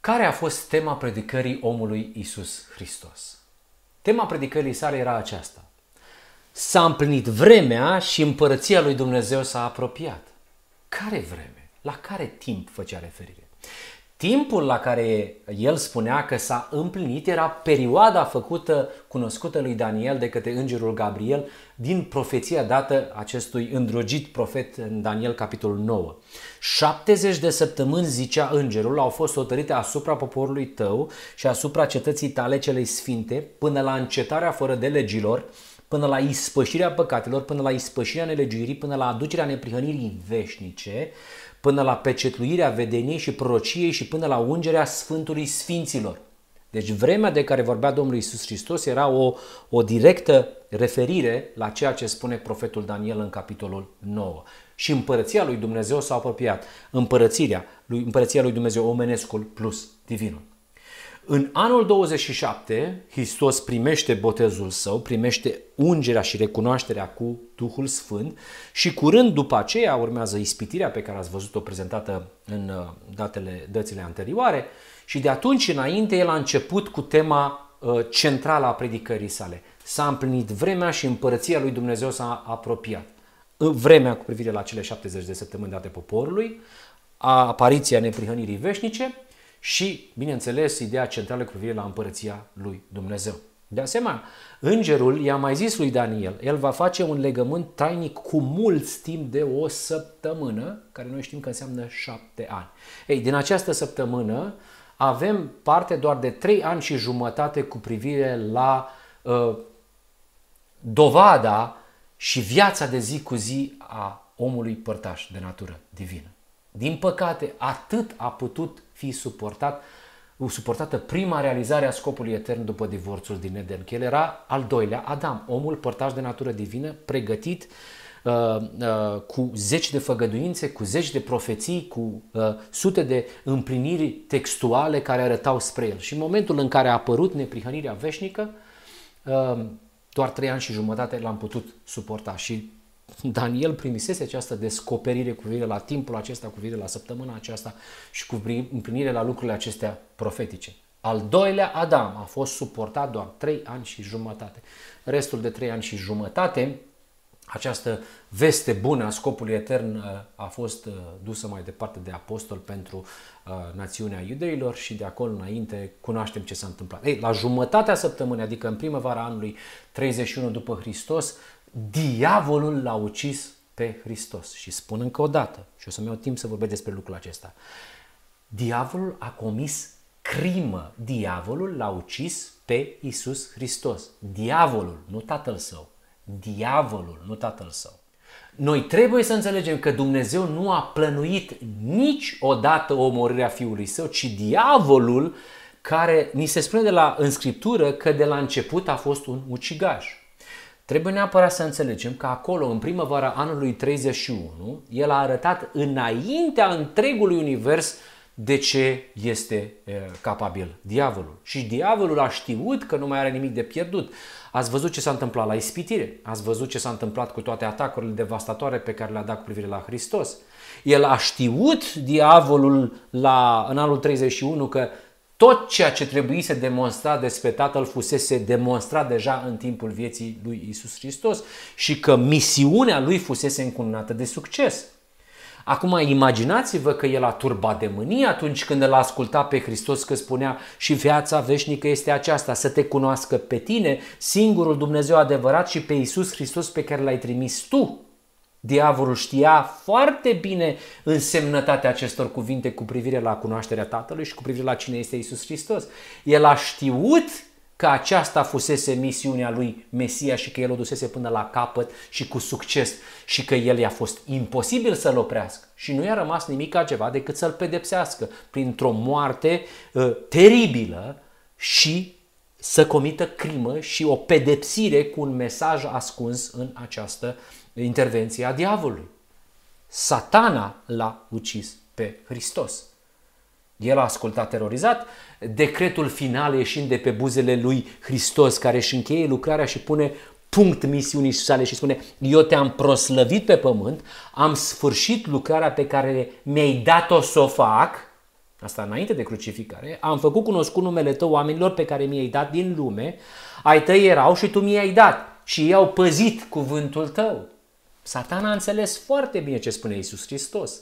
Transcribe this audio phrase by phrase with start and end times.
[0.00, 3.38] Care a fost tema predicării omului Isus Hristos?
[4.02, 5.64] Tema predicării sale era aceasta.
[6.52, 10.26] S-a împlinit vremea și împărăția lui Dumnezeu s-a apropiat.
[10.88, 11.70] Care vreme?
[11.80, 13.48] La care timp făcea referire?
[14.20, 20.28] Timpul la care el spunea că s-a împlinit era perioada făcută, cunoscută lui Daniel de
[20.28, 26.16] către îngerul Gabriel din profeția dată acestui îndrogit profet în Daniel capitolul 9.
[26.60, 32.58] 70 de săptămâni, zicea îngerul, au fost hotărâte asupra poporului tău și asupra cetății tale
[32.58, 35.44] celei sfinte până la încetarea fără de legilor,
[35.88, 41.10] până la ispășirea păcatelor, până la ispășirea nelegiuirii, până la aducerea neprihănirii veșnice,
[41.60, 46.20] până la pecetluirea vedeniei și prorociei și până la ungerea Sfântului Sfinților.
[46.70, 49.34] Deci vremea de care vorbea Domnul Isus Hristos era o,
[49.68, 54.42] o directă referire la ceea ce spune profetul Daniel în capitolul 9.
[54.74, 56.64] Și împărăția lui Dumnezeu s-a apropiat.
[56.90, 60.49] Împărățirea lui, împărăția lui Dumnezeu, omenescul plus divinul.
[61.24, 68.38] În anul 27, Hristos primește botezul său, primește ungerea și recunoașterea cu Duhul Sfânt
[68.72, 74.00] și curând după aceea urmează ispitirea pe care ați văzut-o prezentată în uh, datele, dățile
[74.00, 74.64] anterioare
[75.04, 79.62] și de atunci înainte el a început cu tema uh, centrală a predicării sale.
[79.82, 83.06] S-a împlinit vremea și împărăția lui Dumnezeu s-a apropiat.
[83.56, 86.60] Vremea cu privire la cele 70 de săptămâni date poporului,
[87.16, 89.14] a apariția neprihănirii veșnice
[89.60, 93.34] și, bineînțeles, ideea centrală cu privire la împărăția lui Dumnezeu.
[93.72, 94.22] De asemenea,
[94.60, 99.30] îngerul i-a mai zis lui Daniel, el va face un legământ tainic cu mulți timp
[99.30, 102.68] de o săptămână, care noi știm că înseamnă șapte ani.
[103.06, 104.54] Ei, din această săptămână
[104.96, 108.88] avem parte doar de trei ani și jumătate cu privire la
[109.22, 109.56] uh,
[110.80, 111.76] dovada
[112.16, 116.28] și viața de zi cu zi a omului părtaș de natură divină.
[116.70, 119.82] Din păcate, atât a putut fi suportat,
[120.48, 125.00] suportată prima realizare a scopului etern după divorțul din Eden, că el era al doilea
[125.06, 127.66] Adam, omul părtaș de natură divină, pregătit
[128.24, 134.08] uh, uh, cu zeci de făgăduințe, cu zeci de profeții, cu uh, sute de împliniri
[134.08, 135.98] textuale care arătau spre el.
[135.98, 138.50] Și în momentul în care a apărut neprihănirea veșnică,
[139.24, 139.64] uh,
[140.12, 142.70] doar trei ani și jumătate l-am putut suporta și
[143.22, 147.74] Daniel primisese această descoperire cu privire la timpul acesta, cu privire la săptămâna aceasta
[148.10, 148.42] și cu
[148.72, 150.72] împlinire la lucrurile acestea profetice.
[151.00, 154.62] Al doilea Adam a fost suportat doar trei ani și jumătate.
[155.04, 156.78] Restul de trei ani și jumătate,
[157.46, 160.02] această veste bună a scopului etern uh,
[160.34, 160.92] a fost uh,
[161.24, 162.96] dusă mai departe de apostol pentru
[163.46, 167.04] uh, națiunea iudeilor și de acolo înainte cunoaștem ce s-a întâmplat.
[167.04, 169.56] Ei, la jumătatea săptămânii, adică în primăvara anului
[169.92, 171.34] 31 după Hristos,
[171.90, 174.54] diavolul l-a ucis pe Hristos.
[174.54, 177.54] Și spun încă o dată, și o să-mi iau timp să vorbesc despre lucrul acesta,
[178.48, 179.90] diavolul a comis
[180.22, 180.92] crimă.
[181.04, 184.10] Diavolul l-a ucis pe Isus Hristos.
[184.18, 185.88] Diavolul, nu tatăl său.
[186.24, 187.98] Diavolul, nu tatăl său.
[188.56, 191.52] Noi trebuie să înțelegem că Dumnezeu nu a plănuit
[191.82, 195.34] niciodată omorârea Fiului Său, ci diavolul
[195.80, 199.42] care ni se spune de la, în Scriptură că de la început a fost un
[199.48, 200.06] ucigaș.
[200.90, 207.36] Trebuie neapărat să înțelegem că acolo, în primăvara anului 31, el a arătat înaintea întregului
[207.36, 207.96] univers
[208.34, 211.38] de ce este e, capabil diavolul.
[211.42, 214.12] Și diavolul a știut că nu mai are nimic de pierdut.
[214.52, 218.12] Ați văzut ce s-a întâmplat la ispitire, ați văzut ce s-a întâmplat cu toate atacurile
[218.12, 220.36] devastatoare pe care le-a dat cu privire la Hristos.
[220.82, 224.88] El a știut, diavolul, la, în anul 31 că
[225.40, 230.98] tot ceea ce trebuise demonstra despre Tatăl fusese demonstrat deja în timpul vieții lui Isus
[230.98, 231.42] Hristos
[231.74, 234.84] și că misiunea lui fusese încununată de succes.
[235.64, 240.14] Acum imaginați-vă că el a turbat de mânie atunci când îl asculta pe Hristos că
[240.14, 245.82] spunea și viața veșnică este aceasta, să te cunoască pe tine, singurul Dumnezeu adevărat și
[245.82, 248.09] pe Isus Hristos pe care l-ai trimis tu.
[248.60, 254.64] Diavolul știa foarte bine însemnătatea acestor cuvinte cu privire la cunoașterea Tatălui și cu privire
[254.64, 255.84] la cine este Isus Hristos.
[256.24, 257.28] El a știut
[257.76, 262.28] că aceasta fusese misiunea lui Mesia și că el o dusese până la capăt și
[262.28, 262.94] cu succes
[263.24, 267.36] și că el i-a fost imposibil să-l oprească și nu i-a rămas nimic altceva decât
[267.36, 269.62] să-l pedepsească printr-o moarte
[269.92, 271.22] uh, teribilă
[271.56, 272.14] și
[272.56, 277.58] să comită crimă și o pedepsire cu un mesaj ascuns în această intervenție
[278.44, 279.08] a diavolului.
[279.86, 282.84] Satana l-a ucis pe Hristos.
[283.76, 285.06] El a ascultat terorizat,
[285.54, 290.12] decretul final ieșind de pe buzele lui Hristos, care își încheie lucrarea și pune
[290.48, 296.30] punct misiunii sale și spune eu te-am proslăvit pe pământ, am sfârșit lucrarea pe care
[296.42, 297.94] mi-ai dat-o să o fac,
[298.60, 302.74] asta înainte de crucificare, am făcut cunoscut numele tău oamenilor pe care mi-ai dat din
[302.76, 303.16] lume,
[303.62, 307.48] ai tăi erau și tu mi-ai dat și ei au păzit cuvântul tău.
[308.10, 310.80] Satana a înțeles foarte bine ce spune Isus Hristos.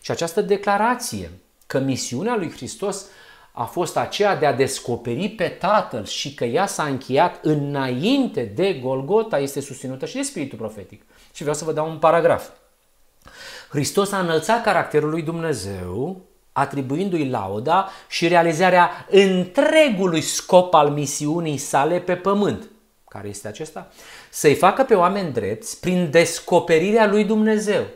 [0.00, 1.30] Și această declarație
[1.66, 3.04] că misiunea lui Hristos
[3.52, 8.72] a fost aceea de a descoperi pe Tatăl și că ea s-a încheiat înainte de
[8.72, 11.02] Golgota este susținută și de Spiritul Profetic.
[11.32, 12.48] Și vreau să vă dau un paragraf.
[13.68, 16.20] Hristos a înălțat caracterul lui Dumnezeu,
[16.52, 22.68] atribuindu-i lauda și realizarea întregului scop al misiunii sale pe pământ.
[23.10, 23.88] Care este acesta?
[24.30, 27.86] Să-i facă pe oameni drepți prin descoperirea lui Dumnezeu.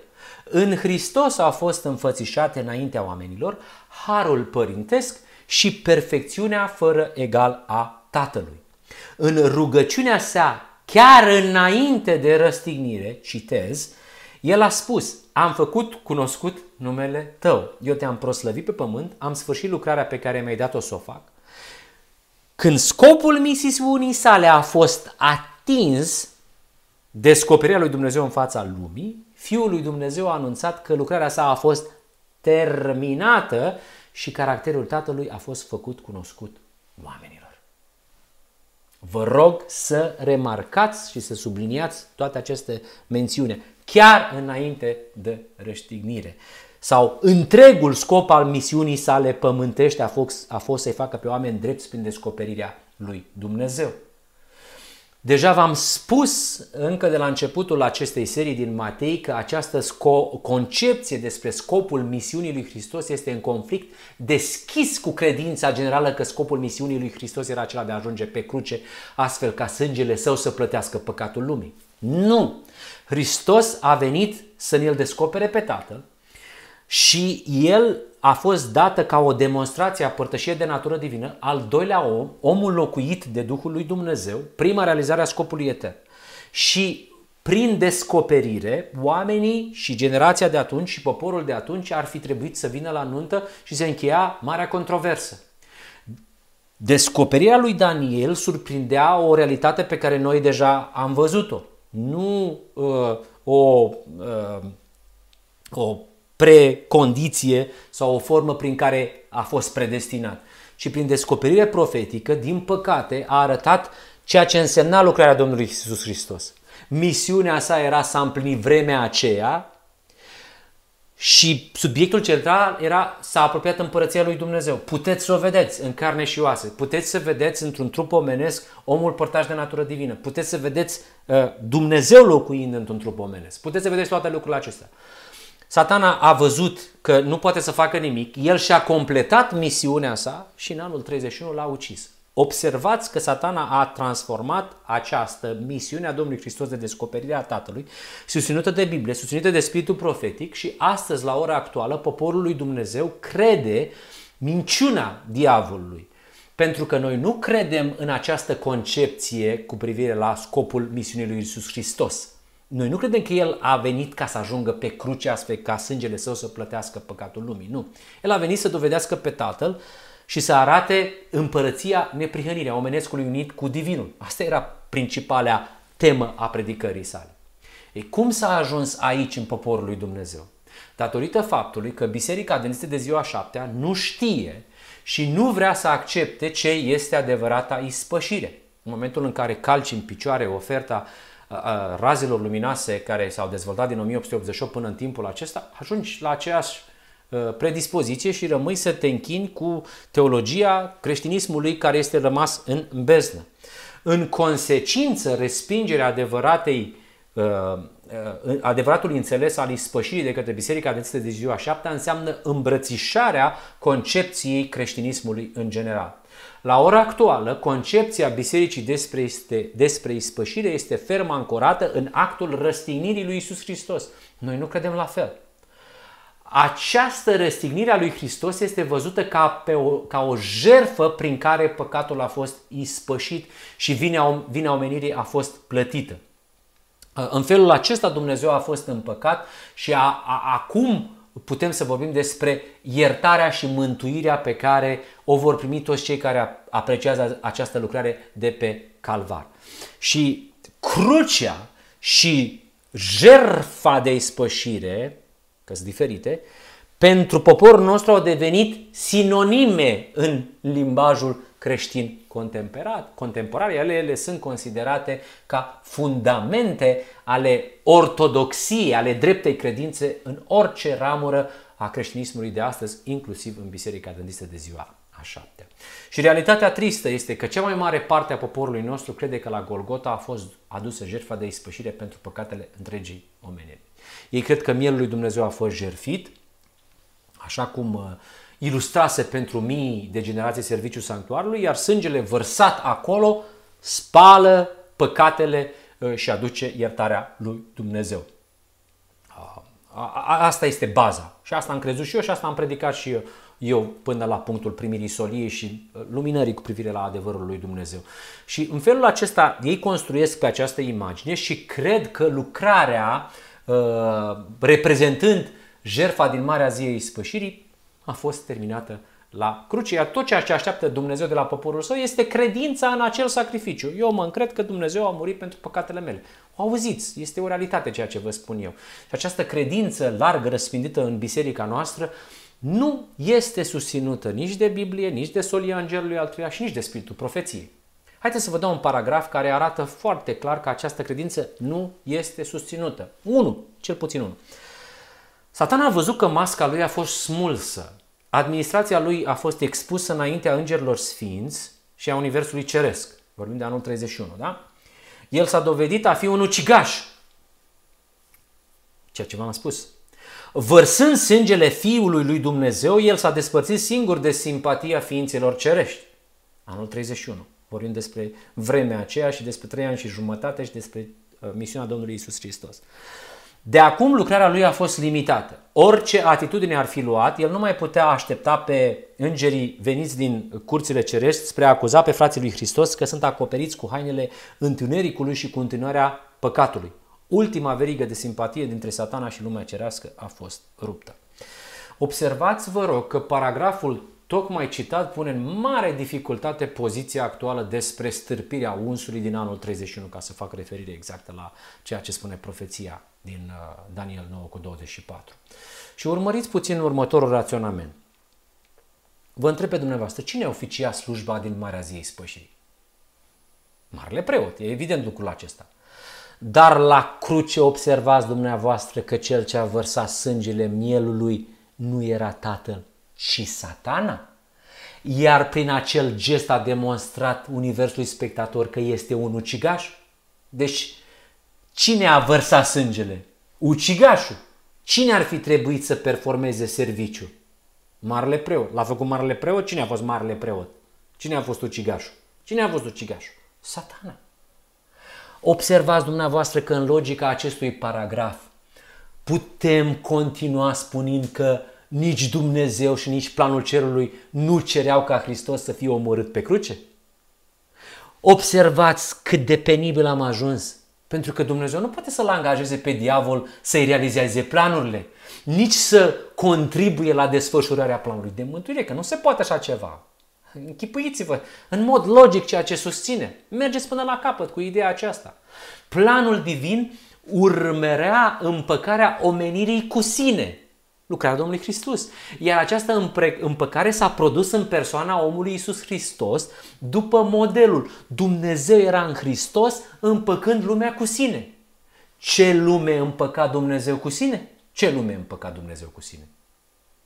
[0.44, 3.58] În Hristos au fost înfățișate înaintea oamenilor
[4.06, 8.62] harul părintesc și perfecțiunea fără egal a Tatălui.
[9.16, 13.88] În rugăciunea sa, chiar înainte de răstignire, citez,
[14.40, 17.72] el a spus, am făcut cunoscut numele tău.
[17.80, 21.22] Eu te-am proslăvit pe pământ, am sfârșit lucrarea pe care mi-ai dat-o să o fac.
[22.64, 26.28] Când scopul misiunii sale a fost atins,
[27.10, 31.54] descoperirea lui Dumnezeu în fața lumii, Fiul lui Dumnezeu a anunțat că lucrarea sa a
[31.54, 31.86] fost
[32.40, 33.78] terminată
[34.12, 36.56] și caracterul Tatălui a fost făcut cunoscut
[37.02, 37.58] oamenilor.
[38.98, 46.36] Vă rog să remarcați și să subliniați toate aceste mențiune, chiar înainte de răstignire.
[46.84, 51.58] Sau întregul scop al misiunii sale pământește a fost, a fost să-i facă pe oameni
[51.58, 53.88] drepți prin descoperirea lui Dumnezeu.
[55.20, 61.16] Deja v-am spus încă de la începutul acestei serii din Matei că această sco- concepție
[61.16, 66.98] despre scopul misiunii lui Hristos este în conflict deschis cu credința generală că scopul misiunii
[66.98, 68.80] lui Hristos era acela de a ajunge pe cruce
[69.16, 71.74] astfel ca sângele său să plătească păcatul lumii.
[71.98, 72.54] Nu!
[73.06, 76.04] Hristos a venit să ne-l descopere pe Tatăl
[76.94, 82.06] și el a fost dată ca o demonstrație a părtășiei de natură divină, al doilea
[82.06, 85.94] om, omul locuit de Duhul lui Dumnezeu, prima realizare a scopului etern.
[86.50, 87.12] Și
[87.42, 92.66] prin descoperire, oamenii și generația de atunci și poporul de atunci ar fi trebuit să
[92.66, 95.42] vină la nuntă și se încheia marea controversă.
[96.76, 101.60] Descoperirea lui Daniel surprindea o realitate pe care noi deja am văzut-o.
[101.90, 104.58] Nu uh, o, uh,
[105.70, 105.96] o
[106.36, 110.42] precondiție sau o formă prin care a fost predestinat.
[110.76, 113.90] Și prin descoperire profetică, din păcate, a arătat
[114.24, 116.52] ceea ce însemna lucrarea Domnului Isus Hristos.
[116.88, 119.68] Misiunea sa era să împlini vremea aceea
[121.16, 124.76] și subiectul central era să apropiat împărăția lui Dumnezeu.
[124.76, 126.68] Puteți să o vedeți în carne și oase.
[126.68, 130.14] Puteți să vedeți într-un trup omenesc omul părtaș de natură divină.
[130.14, 131.36] Puteți să vedeți uh,
[131.68, 133.60] Dumnezeu locuind într-un trup omenesc.
[133.60, 134.88] Puteți să vedeți toate lucrurile acestea.
[135.74, 140.72] Satana a văzut că nu poate să facă nimic, el și-a completat misiunea sa și
[140.72, 142.10] în anul 31 l-a ucis.
[142.32, 147.86] Observați că satana a transformat această misiune a Domnului Hristos de descoperire a Tatălui,
[148.26, 153.12] susținută de Biblie, susținută de Spiritul Profetic și astăzi, la ora actuală, poporul lui Dumnezeu
[153.20, 153.90] crede
[154.38, 156.08] minciuna diavolului.
[156.54, 161.70] Pentru că noi nu credem în această concepție cu privire la scopul misiunii lui Isus
[161.70, 162.33] Hristos.
[162.66, 166.16] Noi nu credem că El a venit ca să ajungă pe cruce astfel ca sângele
[166.16, 167.68] său să plătească păcatul lumii.
[167.70, 167.86] Nu.
[168.22, 169.80] El a venit să dovedească pe Tatăl
[170.26, 174.12] și să arate împărăția neprihănirea omenescului unit cu divinul.
[174.18, 177.28] Asta era principala temă a predicării sale.
[177.92, 180.46] E cum s-a ajuns aici în poporul lui Dumnezeu?
[180.96, 184.62] Datorită faptului că Biserica Adventistă de ziua șaptea nu știe
[185.02, 188.58] și nu vrea să accepte ce este adevărata ispășire.
[188.82, 191.06] În momentul în care calci în picioare oferta
[191.96, 196.80] razelor luminoase care s-au dezvoltat din 1888 până în timpul acesta, ajungi la aceeași
[197.58, 203.46] predispoziție și rămâi să te închini cu teologia creștinismului care este rămas în beznă.
[204.02, 206.94] În consecință, respingerea adevăratei
[208.60, 215.50] adevăratului înțeles al ispășirii de către Biserica Adventistă de ziua șaptea înseamnă îmbrățișarea concepției creștinismului
[215.54, 216.22] în general.
[216.60, 223.24] La ora actuală, concepția bisericii despre, este, despre ispășire este ferm ancorată în actul răstignirii
[223.24, 224.08] lui Isus Hristos.
[224.38, 225.32] Noi nu credem la fel.
[226.42, 231.68] Această răstignire a lui Hristos este văzută ca, pe o, ca o jerfă prin care
[231.68, 236.16] păcatul a fost ispășit și vina, vina omenirii a fost plătită.
[237.14, 241.10] În felul acesta Dumnezeu a fost împăcat și a, a, acum
[241.44, 246.64] putem să vorbim despre iertarea și mântuirea pe care o vor primi toți cei care
[246.70, 249.46] apreciază această lucrare de pe calvar.
[249.98, 251.66] Și crucea
[251.98, 255.18] și jerfa de ispășire,
[255.64, 256.40] că sunt diferite,
[256.98, 263.08] pentru poporul nostru au devenit sinonime în limbajul creștin contemporar.
[263.14, 263.70] contemporar.
[263.70, 271.90] Ele, ele sunt considerate ca fundamente ale ortodoxiei, ale dreptei credințe în orice ramură a
[271.90, 275.66] creștinismului de astăzi, inclusiv în Biserica Adventistă de ziua a șaptea.
[276.10, 279.62] Și realitatea tristă este că cea mai mare parte a poporului nostru crede că la
[279.62, 283.80] Golgota a fost adusă jertfa de ispășire pentru păcatele întregii omeniri.
[284.30, 286.30] Ei cred că mielul lui Dumnezeu a fost jertfit,
[287.36, 288.02] așa cum uh,
[288.64, 293.42] ilustrase pentru mii de generații serviciul sanctuarului, iar sângele vărsat acolo
[293.78, 298.22] spală păcatele uh, și aduce iertarea lui Dumnezeu.
[300.26, 301.36] Asta este baza.
[301.42, 303.22] Și asta am crezut și eu și asta am predicat și eu,
[303.58, 308.00] eu până la punctul primirii soliei și uh, luminării cu privire la adevărul lui Dumnezeu.
[308.46, 313.30] Și în felul acesta ei construiesc pe această imagine și cred că lucrarea
[313.64, 315.52] uh, reprezentând
[315.82, 317.63] jertfa din Marea Ziei Spășirii
[318.04, 319.94] a fost terminată la cruce.
[319.94, 323.92] Iar tot ceea ce așteaptă Dumnezeu de la poporul său este credința în acel sacrificiu.
[323.96, 326.22] Eu mă încred că Dumnezeu a murit pentru păcatele mele.
[326.56, 328.70] O auziți, este o realitate ceea ce vă spun eu.
[329.06, 332.10] Și această credință largă răspândită în biserica noastră
[332.58, 337.14] nu este susținută nici de Biblie, nici de solia Îngerului Altuia și nici de Spiritul
[337.14, 337.70] Profeției.
[338.18, 342.42] Haideți să vă dau un paragraf care arată foarte clar că această credință nu este
[342.42, 343.10] susținută.
[343.22, 344.36] 1, cel puțin 1.
[345.56, 347.92] Satan a văzut că masca lui a fost smulsă.
[348.30, 353.08] Administrația lui a fost expusă înaintea îngerilor sfinți și a Universului Ceresc.
[353.34, 354.70] Vorbim de anul 31, da?
[355.28, 357.04] El s-a dovedit a fi un ucigaș.
[359.12, 359.86] Ceea ce v-am spus.
[360.52, 366.00] Vărsând sângele Fiului lui Dumnezeu, el s-a despărțit singur de simpatia ființelor cerești.
[366.64, 367.46] Anul 31.
[367.68, 371.08] Vorbim despre vremea aceea și despre trei ani și jumătate și despre
[371.38, 372.80] uh, misiunea Domnului Isus Hristos.
[373.66, 375.58] De acum lucrarea lui a fost limitată.
[375.72, 381.00] Orice atitudine ar fi luat, el nu mai putea aștepta pe îngerii veniți din curțile
[381.00, 385.50] cerești spre a acuza pe frații lui Hristos că sunt acoperiți cu hainele întunericului și
[385.50, 386.92] cu întâlnirea păcatului.
[387.26, 391.14] Ultima verigă de simpatie dintre satana și lumea cerească a fost ruptă.
[391.98, 398.72] Observați, vă rog, că paragraful tocmai citat pune în mare dificultate poziția actuală despre stârpirea
[398.72, 401.52] unsului din anul 31, ca să fac referire exactă la
[401.82, 405.34] ceea ce spune profeția din uh, Daniel 9 cu 24.
[405.94, 407.94] Și urmăriți puțin următorul raționament.
[409.32, 412.56] Vă întreb pe dumneavoastră, cine oficia slujba din Marea Ziei Spășirii?
[413.88, 415.66] Marele preot, e evident lucrul acesta.
[416.38, 422.82] Dar la cruce observați dumneavoastră că cel ce a vărsat sângele mielului nu era tatăl,
[423.14, 424.28] ci satana.
[425.02, 429.88] Iar prin acel gest a demonstrat universului spectator că este un ucigaș.
[430.48, 430.94] Deci,
[431.74, 433.24] cine a vărsat sângele?
[433.58, 434.36] Ucigașul.
[434.82, 437.30] Cine ar fi trebuit să performeze serviciu?
[437.98, 438.72] Marele preot.
[438.72, 439.66] L-a făcut marele preot?
[439.66, 440.68] Cine a fost marele preot?
[441.16, 442.12] Cine a fost ucigașul?
[442.44, 443.34] Cine a fost ucigașul?
[443.60, 444.16] Satana.
[445.40, 448.36] Observați dumneavoastră că în logica acestui paragraf
[449.24, 455.72] putem continua spunând că nici Dumnezeu și nici planul cerului nu cereau ca Hristos să
[455.72, 456.78] fie omorât pe cruce?
[458.20, 460.76] Observați cât de penibil am ajuns.
[461.06, 465.06] Pentru că Dumnezeu nu poate să-l angajeze pe diavol să-i realizeze planurile,
[465.44, 470.02] nici să contribuie la desfășurarea planului de mântuire, că nu se poate așa ceva.
[470.66, 473.36] Închipuiți-vă în mod logic ceea ce susține.
[473.48, 475.36] Mergeți până la capăt cu ideea aceasta.
[475.88, 476.98] Planul divin
[477.30, 480.58] urmărea împăcarea omenirii cu sine,
[481.06, 482.08] lucrarea Domnului Hristos.
[482.38, 489.14] Iar această împăcare s-a produs în persoana omului Isus Hristos după modelul Dumnezeu era în
[489.14, 491.48] Hristos împăcând lumea cu sine.
[492.18, 494.48] Ce lume împăca Dumnezeu cu sine?
[494.72, 496.28] Ce lume împăca Dumnezeu cu sine?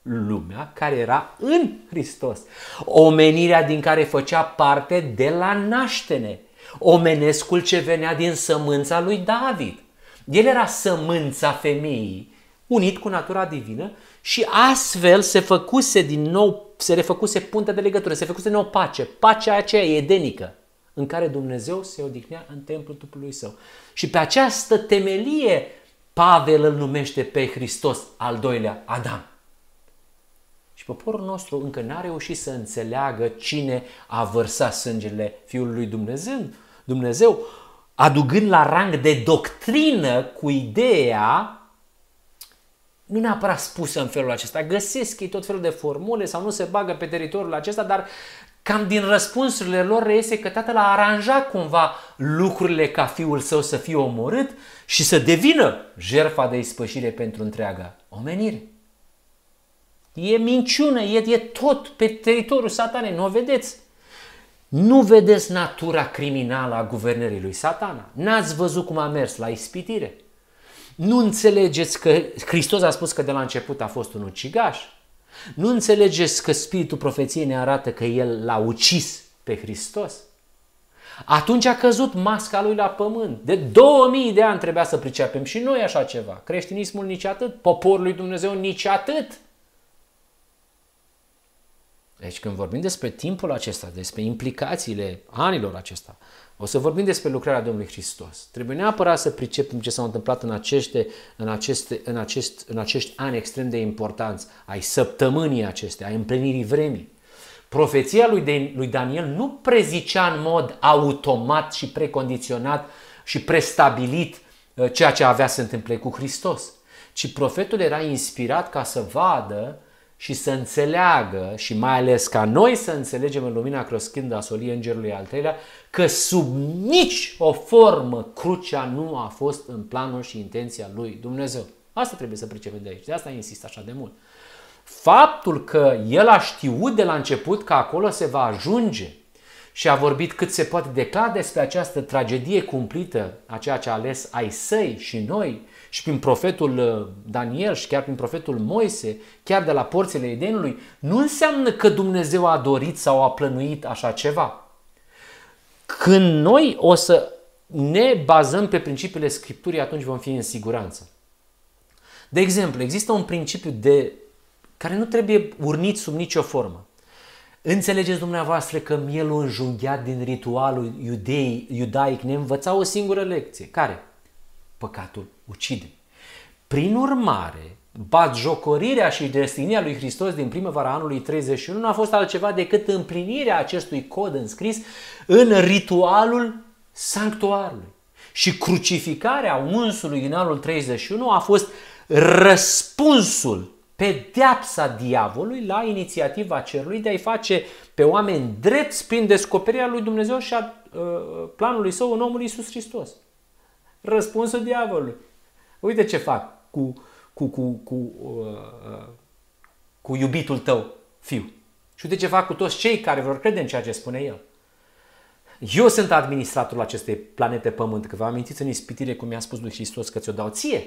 [0.08, 2.40] lumea care era în Hristos.
[2.84, 6.40] Omenirea din care făcea parte de la naștere.
[6.78, 9.78] Omenescul ce venea din sămânța lui David.
[10.24, 12.34] El era sămânța femeii,
[12.68, 18.14] unit cu natura divină și astfel se făcuse din nou, se refăcuse puntea de legătură,
[18.14, 20.54] se făcuse din nou pace, pacea aceea edenică
[20.94, 23.54] în care Dumnezeu se odihnea în templul trupului său.
[23.92, 25.66] Și pe această temelie
[26.12, 29.26] Pavel îl numește pe Hristos al doilea Adam.
[30.74, 36.40] Și poporul nostru încă n-a reușit să înțeleagă cine a vărsat sângele Fiului lui Dumnezeu,
[36.84, 37.38] Dumnezeu,
[37.94, 41.57] aducând la rang de doctrină cu ideea
[43.08, 46.64] nu neapărat spusă în felul acesta, găsesc ei tot felul de formule sau nu se
[46.70, 48.06] bagă pe teritoriul acesta, dar
[48.62, 53.76] cam din răspunsurile lor reiese că tatăl a aranjat cumva lucrurile ca fiul său să
[53.76, 54.50] fie omorât
[54.86, 58.62] și să devină jertfa de ispășire pentru întreaga omenire.
[60.14, 63.76] E minciună, e, e tot pe teritoriul satanei, nu o vedeți?
[64.68, 68.08] Nu vedeți natura criminală a guvernării lui satana.
[68.12, 70.14] N-ați văzut cum a mers la ispitire.
[70.98, 74.78] Nu înțelegeți că Hristos a spus că de la început a fost un ucigaș.
[75.54, 80.14] Nu înțelegeți că Spiritul Profeției ne arată că El l-a ucis pe Hristos.
[81.24, 83.40] Atunci a căzut masca lui la pământ.
[83.42, 86.40] De 2000 de ani trebuia să pricepem și noi așa ceva.
[86.44, 89.38] Creștinismul nici atât, poporul lui Dumnezeu nici atât.
[92.16, 96.16] Deci când vorbim despre timpul acesta, despre implicațiile anilor acesta,
[96.60, 98.48] o să vorbim despre lucrarea Domnului Hristos.
[98.50, 103.12] Trebuie neapărat să pricepem ce s-a întâmplat în, aceste, în, aceste, în, acest, în acești
[103.16, 107.12] ani extrem de importanți, ai săptămânii acestea, ai împlinirii vremii.
[107.68, 112.88] Profeția lui, de, lui Daniel nu prezicea în mod automat și precondiționat
[113.24, 114.36] și prestabilit
[114.74, 116.72] uh, ceea ce avea să se întâmple cu Hristos,
[117.12, 119.78] ci profetul era inspirat ca să vadă
[120.20, 124.72] și să înțeleagă și mai ales ca noi să înțelegem în lumina croscândă a solii
[124.72, 125.56] îngerului al treilea
[125.90, 131.66] că sub nici o formă crucea nu a fost în planul și intenția lui Dumnezeu.
[131.92, 133.04] Asta trebuie să pricepem de aici.
[133.04, 134.12] De asta insist așa de mult.
[134.82, 139.12] Faptul că el a știut de la început că acolo se va ajunge
[139.72, 143.90] și a vorbit cât se poate de clar despre această tragedie cumplită a ceea ce
[143.90, 148.58] a ales ai săi și noi și prin profetul uh, Daniel și chiar prin profetul
[148.58, 153.84] Moise, chiar de la porțile Edenului, nu înseamnă că Dumnezeu a dorit sau a plănuit
[153.84, 154.62] așa ceva.
[155.86, 157.32] Când noi o să
[157.66, 161.08] ne bazăm pe principiile Scripturii, atunci vom fi în siguranță.
[162.28, 164.12] De exemplu, există un principiu de
[164.76, 166.86] care nu trebuie urnit sub nicio formă.
[167.62, 173.66] Înțelegeți dumneavoastră că mielul înjunghiat din ritualul iudei, iudaic ne învăța o singură lecție.
[173.66, 174.02] Care?
[174.78, 175.90] Păcatul ucide.
[176.66, 177.76] Prin urmare,
[178.08, 183.58] batjocorirea și destinia lui Hristos din primăvara anului 31 nu a fost altceva decât împlinirea
[183.58, 184.78] acestui cod înscris
[185.26, 186.54] în ritualul
[186.92, 187.88] sanctuarului.
[188.32, 191.68] Și crucificarea unsului din anul 31 a fost
[192.06, 200.02] răspunsul pedeapsa diavolului la inițiativa cerului de a-i face pe oameni drepți prin descoperirea lui
[200.02, 200.58] Dumnezeu și a
[200.92, 201.00] uh,
[201.56, 203.10] planului său în omul Iisus Hristos.
[204.00, 205.14] Răspunsul diavolului.
[205.80, 206.92] Uite ce fac cu,
[207.32, 208.46] cu, cu, cu, uh,
[208.90, 209.08] uh,
[210.00, 211.52] cu iubitul tău, fiu.
[211.94, 214.40] Și uite ce fac cu toți cei care vor crede în ceea ce spune el.
[215.58, 219.70] Eu sunt administratorul acestei planete Pământ, că vă amintiți în ispitire cum mi-a spus lui
[219.70, 220.86] Hristos că ți-o dau ție.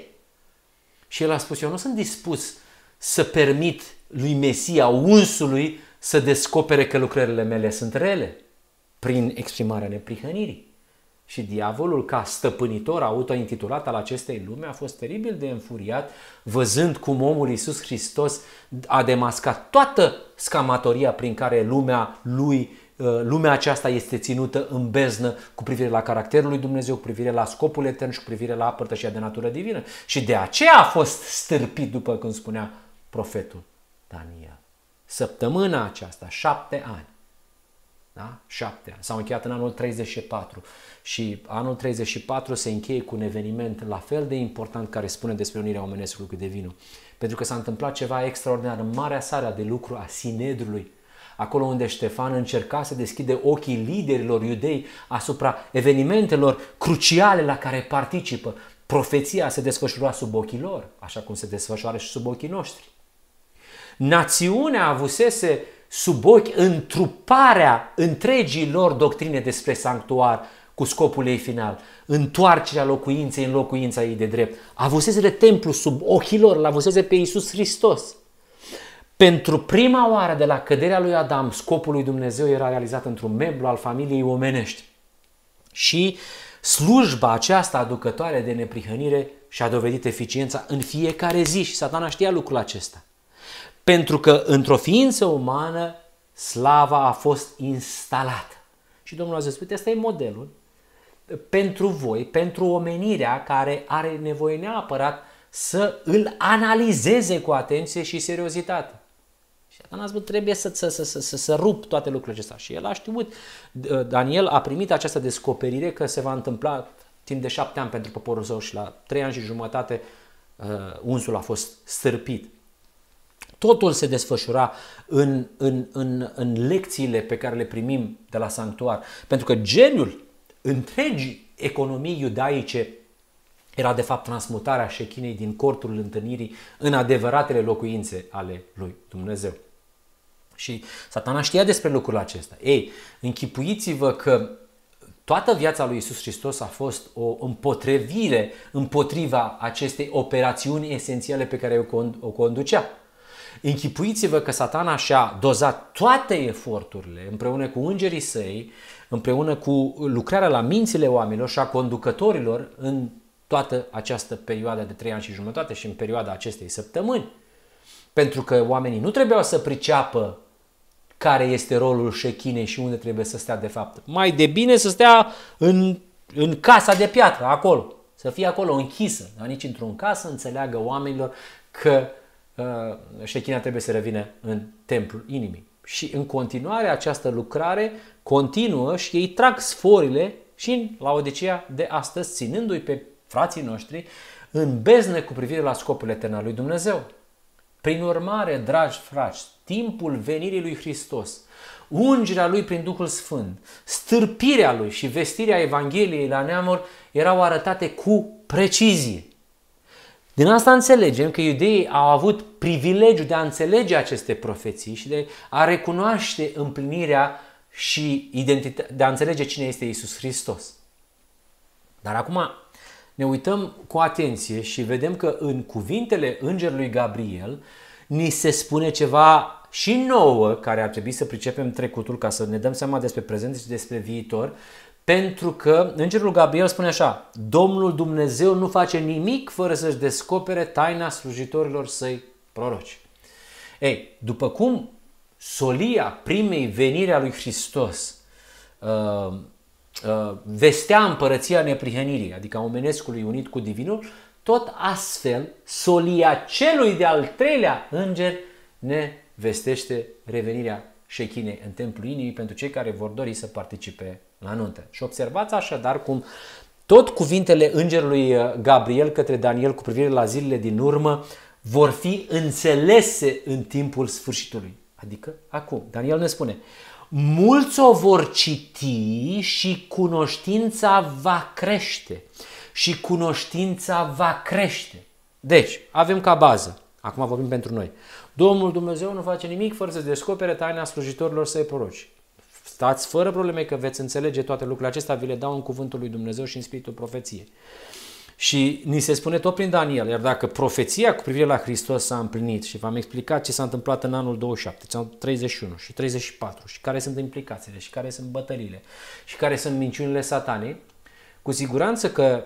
[1.08, 2.56] Și el a spus, eu nu sunt dispus
[2.98, 8.36] să permit lui Mesia, unsului, să descopere că lucrările mele sunt rele
[8.98, 10.71] prin exprimarea neprihănirii.
[11.26, 16.10] Și diavolul, ca stăpânitor autointitulat al acestei lume, a fost teribil de înfuriat,
[16.42, 18.40] văzând cum omul Iisus Hristos
[18.86, 25.34] a demascat toată scamatoria prin care lumea lui, uh, lumea aceasta este ținută în beznă
[25.54, 28.72] cu privire la caracterul lui Dumnezeu, cu privire la scopul etern și cu privire la
[28.72, 29.82] părtășia de natură divină.
[30.06, 32.70] Și de aceea a fost stârpit, după cum spunea
[33.10, 33.62] profetul
[34.08, 34.58] Daniel.
[35.04, 37.06] Săptămâna aceasta, șapte ani,
[38.12, 38.36] da?
[38.46, 39.02] Șapte ani.
[39.02, 40.62] S-au încheiat în anul 34
[41.02, 45.60] și anul 34 se încheie cu un eveniment la fel de important care spune despre
[45.60, 46.74] unirea omenescului cu devinul.
[47.18, 50.90] Pentru că s-a întâmplat ceva extraordinar în marea seara de lucru a Sinedrului,
[51.36, 58.54] acolo unde Ștefan încerca să deschide ochii liderilor iudei asupra evenimentelor cruciale la care participă.
[58.86, 62.90] Profeția se desfășura sub ochii lor, așa cum se desfășoară și sub ochii noștri.
[63.96, 72.84] Națiunea avusese sub ochi întruparea întregii lor doctrine despre sanctuar cu scopul ei final, întoarcerea
[72.84, 74.58] locuinței în locuința ei de drept.
[74.74, 78.14] Avusese de templu sub ochii lor, l avusese pe Iisus Hristos.
[79.16, 83.66] Pentru prima oară de la căderea lui Adam, scopul lui Dumnezeu era realizat într-un membru
[83.66, 84.82] al familiei omenești.
[85.72, 86.16] Și
[86.60, 92.56] slujba aceasta aducătoare de neprihănire și-a dovedit eficiența în fiecare zi și satana știa lucrul
[92.56, 93.04] acesta.
[93.84, 95.94] Pentru că într-o ființă umană
[96.34, 98.54] slava a fost instalată.
[99.02, 100.48] Și Domnul a zis, uite, ăsta e modelul
[101.48, 108.94] pentru voi, pentru omenirea care are nevoie neapărat să îl analizeze cu atenție și seriozitate.
[109.68, 112.56] Și atunci a zis, trebuie să, să, să, să, să rup toate lucrurile acestea.
[112.56, 113.32] Și el a știut,
[114.08, 116.88] Daniel a primit această descoperire că se va întâmpla
[117.24, 120.02] timp de șapte ani pentru poporul său și la trei ani și jumătate
[120.56, 120.66] uh,
[121.02, 122.50] unsul a fost stârpit.
[123.58, 124.72] Totul se desfășura
[125.06, 129.02] în, în, în, în lecțiile pe care le primim de la sanctuar.
[129.26, 130.21] Pentru că geniul
[130.62, 132.88] întregii economii iudaice
[133.76, 139.52] era de fapt transmutarea șechinei din cortul întâlnirii în adevăratele locuințe ale lui Dumnezeu.
[140.54, 142.56] Și satana știa despre lucrul acesta.
[142.62, 144.50] Ei, închipuiți-vă că
[145.24, 151.88] toată viața lui Isus Hristos a fost o împotrivire împotriva acestei operațiuni esențiale pe care
[152.20, 152.84] o conducea.
[153.60, 158.72] Închipuiți-vă că satana și-a dozat toate eforturile împreună cu îngerii săi,
[159.12, 163.08] împreună cu lucrarea la mințile oamenilor și a conducătorilor în
[163.46, 167.28] toată această perioadă de trei ani și jumătate și în perioada acestei săptămâni.
[168.12, 170.38] Pentru că oamenii nu trebuiau să priceapă
[171.18, 174.02] care este rolul șechinei și unde trebuie să stea de fapt.
[174.04, 175.26] Mai de bine să stea
[175.58, 175.98] în,
[176.34, 177.94] în casa de piatră, acolo.
[178.14, 181.34] Să fie acolo închisă, dar nici într-un caz să înțeleagă oamenilor
[181.70, 182.06] că
[182.54, 182.64] uh,
[183.24, 185.66] șechina trebuie să revină în templul inimii.
[185.84, 187.92] Și în continuare această lucrare
[188.22, 194.06] continuă și ei trag sforile și la Odisea de astăzi, ținându-i pe frații noștri
[194.50, 197.04] în bezne cu privire la scopul etern al lui Dumnezeu.
[197.80, 201.40] Prin urmare, dragi frați, timpul venirii lui Hristos,
[201.88, 206.80] ungerea lui prin Duhul Sfânt, stârpirea lui și vestirea Evangheliei la neamuri
[207.10, 209.24] erau arătate cu precizie.
[210.34, 215.28] Din asta înțelegem că iudeii au avut privilegiul de a înțelege aceste profeții și de
[215.50, 217.40] a recunoaște împlinirea
[217.72, 218.30] și
[218.94, 220.74] de a înțelege cine este Isus Hristos.
[222.00, 222.50] Dar acum
[223.14, 227.62] ne uităm cu atenție și vedem că în cuvintele îngerului Gabriel
[228.06, 232.58] ni se spune ceva și nouă, care ar trebui să pricepem trecutul ca să ne
[232.58, 234.56] dăm seama despre prezent și despre viitor,
[235.04, 241.08] pentru că Îngerul Gabriel spune așa, Domnul Dumnezeu nu face nimic fără să-și descopere taina
[241.08, 242.98] slujitorilor săi proroci.
[243.80, 244.90] Ei, după cum
[245.44, 248.18] solia primei veniri a lui Hristos
[248.78, 254.04] uh, uh, vestea împărăția neprihănirii, adică a omenescului unit cu divinul,
[254.42, 258.34] tot astfel solia celui de-al treilea înger
[258.78, 264.52] ne vestește revenirea șechinei în templul inimii pentru cei care vor dori să participe la
[264.52, 264.86] nuntă.
[264.90, 266.24] Și observați așadar cum
[266.86, 271.24] tot cuvintele îngerului uh, Gabriel către Daniel cu privire la zilele din urmă
[271.60, 274.80] vor fi înțelese în timpul sfârșitului.
[275.02, 275.86] Adică acum.
[275.90, 276.56] Daniel ne spune,
[277.08, 282.22] mulți o vor citi și cunoștința va crește.
[282.72, 285.06] Și cunoștința va crește.
[285.40, 287.90] Deci, avem ca bază, acum vorbim pentru noi,
[288.32, 292.08] Domnul Dumnezeu nu face nimic fără să descopere taina slujitorilor săi proroci.
[292.64, 296.08] Stați fără probleme că veți înțelege toate lucrurile acestea, vi le dau în cuvântul lui
[296.08, 297.48] Dumnezeu și în spiritul profeției.
[298.42, 302.18] Și ni se spune tot prin Daniel, iar dacă profeția cu privire la Hristos s-a
[302.18, 304.86] împlinit și v-am explicat ce s-a întâmplat în anul 27,
[305.18, 308.82] 31 și 34 și care sunt implicațiile și care sunt bătăliile
[309.24, 310.76] și care sunt minciunile satanei,
[311.42, 312.44] cu siguranță că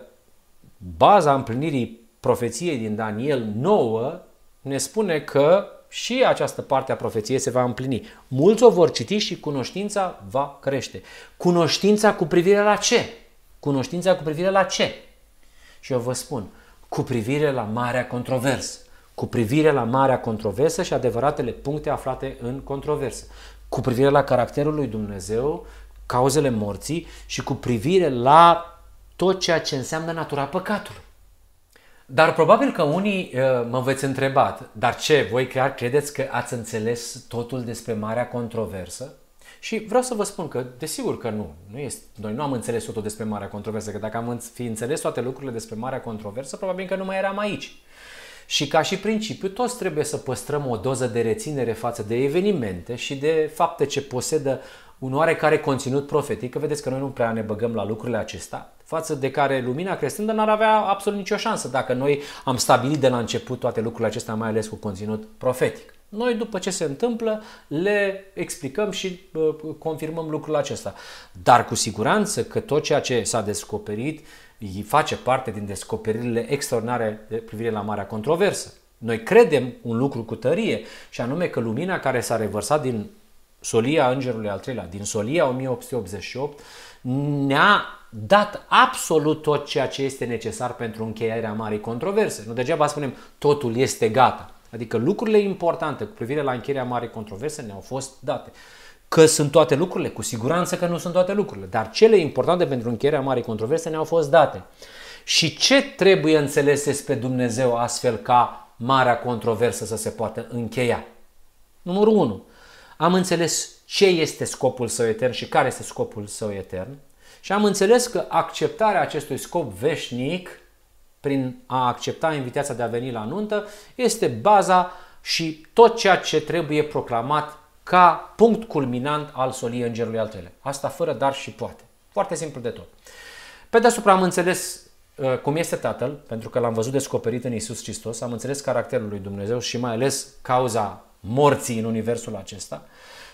[0.97, 4.21] baza împlinirii profeției din Daniel 9
[4.61, 8.07] ne spune că și această parte a profeției se va împlini.
[8.29, 11.03] Mulți o vor citi și cunoștința va crește.
[11.37, 13.09] Cunoștința cu privire la ce?
[13.59, 14.95] Cunoștința cu privire la ce?
[15.87, 16.47] Și eu vă spun,
[16.89, 18.79] cu privire la marea controversă.
[19.15, 23.25] Cu privire la marea controversă și adevăratele puncte aflate în controversă.
[23.69, 25.67] Cu privire la caracterul lui Dumnezeu,
[26.07, 28.65] cauzele morții și cu privire la
[29.17, 31.03] tot ceea ce înseamnă natura păcatului.
[32.07, 36.53] Dar probabil că unii uh, mă veți întreba, dar ce, voi chiar credeți că ați
[36.53, 39.13] înțeles totul despre marea controversă?
[39.61, 41.55] Și vreau să vă spun că, desigur că nu.
[41.73, 45.01] nu este, noi nu am înțeles totul despre marea controversă, că dacă am fi înțeles
[45.01, 47.81] toate lucrurile despre marea controversă, probabil că nu mai eram aici.
[48.47, 52.95] Și ca și principiu, toți trebuie să păstrăm o doză de reținere față de evenimente
[52.95, 54.61] și de fapte ce posedă
[54.99, 58.73] un oarecare conținut profetic, că vedeți că noi nu prea ne băgăm la lucrurile acestea,
[58.85, 63.09] față de care lumina creștină n-ar avea absolut nicio șansă dacă noi am stabilit de
[63.09, 65.96] la început toate lucrurile acestea, mai ales cu conținut profetic.
[66.09, 70.95] Noi, după ce se întâmplă, le explicăm și uh, confirmăm lucrul acesta.
[71.43, 74.27] Dar cu siguranță că tot ceea ce s-a descoperit
[74.85, 78.73] face parte din descoperirile extraordinare de privire la marea controversă.
[78.99, 83.11] Noi credem un lucru cu tărie și anume că lumina care s-a revărsat din
[83.61, 86.61] solia Îngerului al treilea, din solia 1888,
[87.47, 92.45] ne-a dat absolut tot ceea ce este necesar pentru încheierea marii controverse.
[92.47, 94.56] Nu degeaba spunem totul este gata.
[94.73, 98.51] Adică lucrurile importante cu privire la încheierea marii controverse ne-au fost date.
[99.09, 100.09] Că sunt toate lucrurile?
[100.09, 101.67] Cu siguranță că nu sunt toate lucrurile.
[101.67, 104.63] Dar cele importante pentru încheierea marii controverse ne-au fost date.
[105.25, 111.05] Și ce trebuie înțeles despre Dumnezeu astfel ca marea controversă să se poată încheia?
[111.83, 112.43] Numărul 1.
[112.97, 116.97] Am înțeles ce este scopul său etern și care este scopul său etern
[117.41, 120.61] și am înțeles că acceptarea acestui scop veșnic
[121.27, 126.41] prin a accepta invitația de a veni la nuntă, este baza și tot ceea ce
[126.41, 130.53] trebuie proclamat ca punct culminant al soliei îngerului al treilea.
[130.61, 131.83] Asta fără dar și poate.
[132.09, 132.87] Foarte simplu de tot.
[133.71, 134.83] Pe deasupra am înțeles
[135.15, 139.09] uh, cum este Tatăl, pentru că l-am văzut descoperit în Isus Hristos, am înțeles caracterul
[139.09, 142.83] lui Dumnezeu și mai ales cauza morții în universul acesta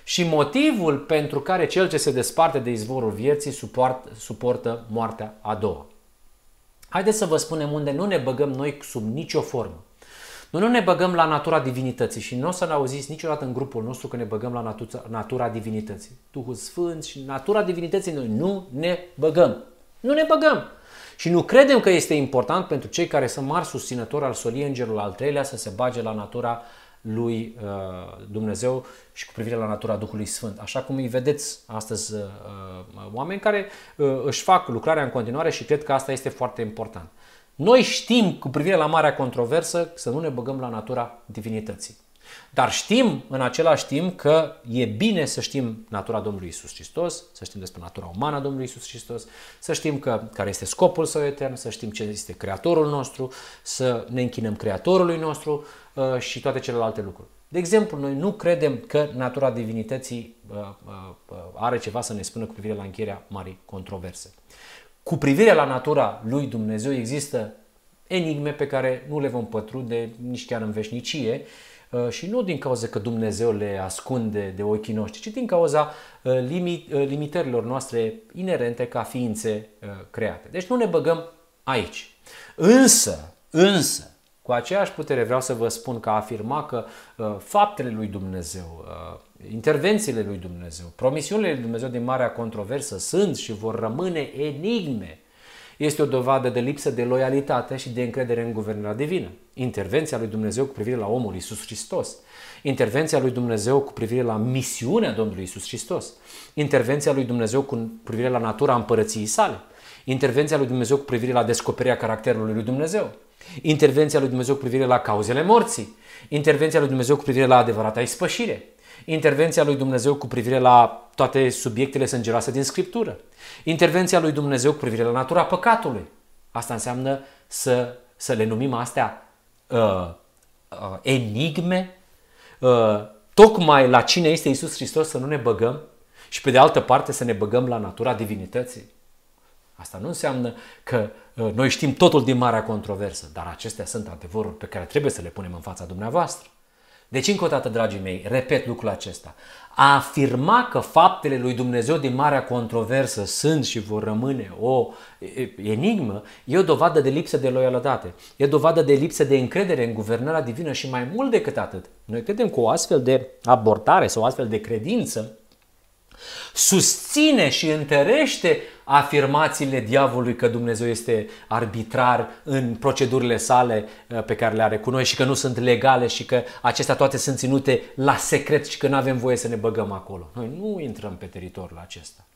[0.04, 5.54] și motivul pentru care cel ce se desparte de izvorul vieții suport, suportă moartea a
[5.54, 5.86] doua.
[6.92, 9.84] Haideți să vă spunem unde nu ne băgăm noi sub nicio formă.
[10.50, 13.52] Noi nu ne băgăm la natura divinității și nu o să ne auziți niciodată în
[13.52, 16.10] grupul nostru că ne băgăm la natura, natura divinității.
[16.32, 19.64] Duhul Sfânt și natura divinității noi nu ne băgăm.
[20.00, 20.64] Nu ne băgăm.
[21.16, 25.00] Și nu credem că este important pentru cei care sunt mari susținători al soliei îngerului
[25.00, 26.62] al treilea să se bage la natura
[27.02, 27.68] lui uh,
[28.30, 30.58] Dumnezeu și cu privire la natura Duhului Sfânt.
[30.58, 32.20] Așa cum îi vedeți astăzi uh,
[32.94, 33.66] uh, oameni care
[34.24, 37.08] își fac lucrarea în continuare și cred că asta este foarte important.
[37.54, 41.96] Noi știm cu privire la marea controversă să nu ne băgăm la natura divinității.
[42.50, 47.44] Dar știm în același timp că e bine să știm natura Domnului Isus Hristos, să
[47.44, 49.26] știm despre natura umană a Domnului Isus Hristos,
[49.58, 54.06] să știm că, care este scopul său etern, să știm ce este Creatorul nostru, să
[54.10, 55.81] ne închinăm Creatorului nostru uh,
[56.18, 57.28] și toate celelalte lucruri.
[57.48, 60.56] De exemplu, noi nu credem că natura divinității uh,
[61.28, 64.34] uh, are ceva să ne spună cu privire la încheierea marii controverse.
[65.02, 67.52] Cu privire la natura lui Dumnezeu există
[68.06, 71.44] enigme pe care nu le vom pătrude nici chiar în veșnicie,
[71.92, 75.92] Uh, și nu din cauza că Dumnezeu le ascunde de ochii noștri, ci din cauza
[76.22, 79.68] uh, limit, uh, limitărilor noastre inerente ca ființe
[80.10, 80.48] create.
[80.50, 81.28] Deci nu ne băgăm
[81.62, 82.14] aici.
[82.56, 84.10] Însă, însă,
[84.42, 86.84] cu aceeași putere vreau să vă spun că afirma că
[87.16, 93.36] uh, faptele lui Dumnezeu, uh, intervențiile lui Dumnezeu, promisiunile lui Dumnezeu din marea controversă sunt
[93.36, 95.22] și vor rămâne enigme
[95.76, 99.30] este o dovadă de lipsă de loialitate și de încredere în guvernarea divină.
[99.54, 102.16] Intervenția lui Dumnezeu cu privire la omul Isus Hristos.
[102.62, 106.12] Intervenția lui Dumnezeu cu privire la misiunea Domnului Isus Hristos.
[106.54, 109.60] Intervenția lui Dumnezeu cu privire la natura împărăției sale.
[110.04, 113.10] Intervenția lui Dumnezeu cu privire la descoperirea caracterului lui Dumnezeu.
[113.62, 115.96] Intervenția lui Dumnezeu cu privire la cauzele morții.
[116.28, 118.72] Intervenția lui Dumnezeu cu privire la adevărata ispășire
[119.04, 123.18] intervenția lui Dumnezeu cu privire la toate subiectele sângeroase din Scriptură,
[123.64, 126.08] intervenția lui Dumnezeu cu privire la natura păcatului.
[126.50, 129.28] Asta înseamnă să, să le numim astea
[129.66, 129.78] uh,
[130.68, 131.98] uh, enigme,
[132.58, 133.00] uh,
[133.34, 135.80] tocmai la cine este Isus Hristos să nu ne băgăm
[136.28, 138.90] și pe de altă parte să ne băgăm la natura divinității.
[139.74, 144.56] Asta nu înseamnă că uh, noi știm totul din marea controversă, dar acestea sunt adevăruri
[144.56, 146.48] pe care trebuie să le punem în fața dumneavoastră.
[147.08, 149.34] Deci, încă o dată, dragii mei, repet lucrul acesta.
[149.74, 154.88] A afirma că faptele lui Dumnezeu din marea controversă sunt și vor rămâne o
[155.62, 158.14] enigmă, e o dovadă de lipsă de loialitate.
[158.36, 161.84] E o dovadă de lipsă de încredere în guvernarea divină și mai mult decât atât.
[162.04, 165.38] Noi credem că o astfel de abordare sau o astfel de credință
[166.52, 174.54] susține și întărește afirmațiile diavolului că Dumnezeu este arbitrar în procedurile sale uh, pe care
[174.54, 177.82] le are cu noi și că nu sunt legale și că acestea toate sunt ținute
[177.94, 180.30] la secret și că nu avem voie să ne băgăm acolo.
[180.34, 182.26] Noi nu intrăm pe teritoriul acesta.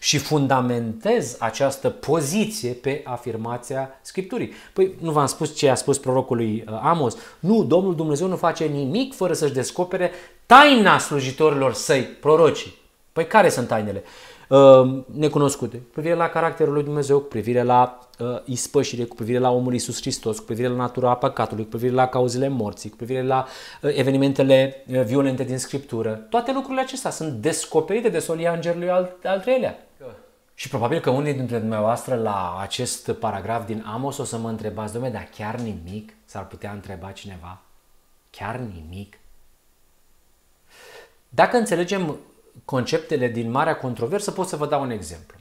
[0.00, 4.52] Și fundamentez această poziție pe afirmația Scripturii.
[4.72, 7.16] Păi nu v-am spus ce a spus prorocului uh, Amos?
[7.40, 10.10] Nu, Domnul Dumnezeu nu face nimic fără să-și descopere
[10.46, 12.77] taina slujitorilor săi, prorocii.
[13.12, 14.02] Păi care sunt tainele?
[14.48, 19.38] Uh, necunoscute, cu privire la caracterul lui Dumnezeu, cu privire la uh, ispășire, cu privire
[19.38, 22.96] la omul Iisus Hristos, cu privire la natura păcatului, cu privire la cauzele morții, cu
[22.96, 23.46] privire la
[23.82, 26.12] uh, evenimentele uh, violente din Scriptură.
[26.14, 29.78] Toate lucrurile acestea sunt descoperite de solia Îngerului al, al treilea.
[30.54, 34.92] Și probabil că unii dintre dumneavoastră la acest paragraf din Amos o să mă întrebați,
[34.92, 36.14] domnule, dar chiar nimic?
[36.24, 37.60] S-ar putea întreba cineva.
[38.30, 39.18] Chiar nimic?
[41.28, 42.18] Dacă înțelegem
[42.64, 45.36] conceptele din marea controversă, pot să vă dau un exemplu.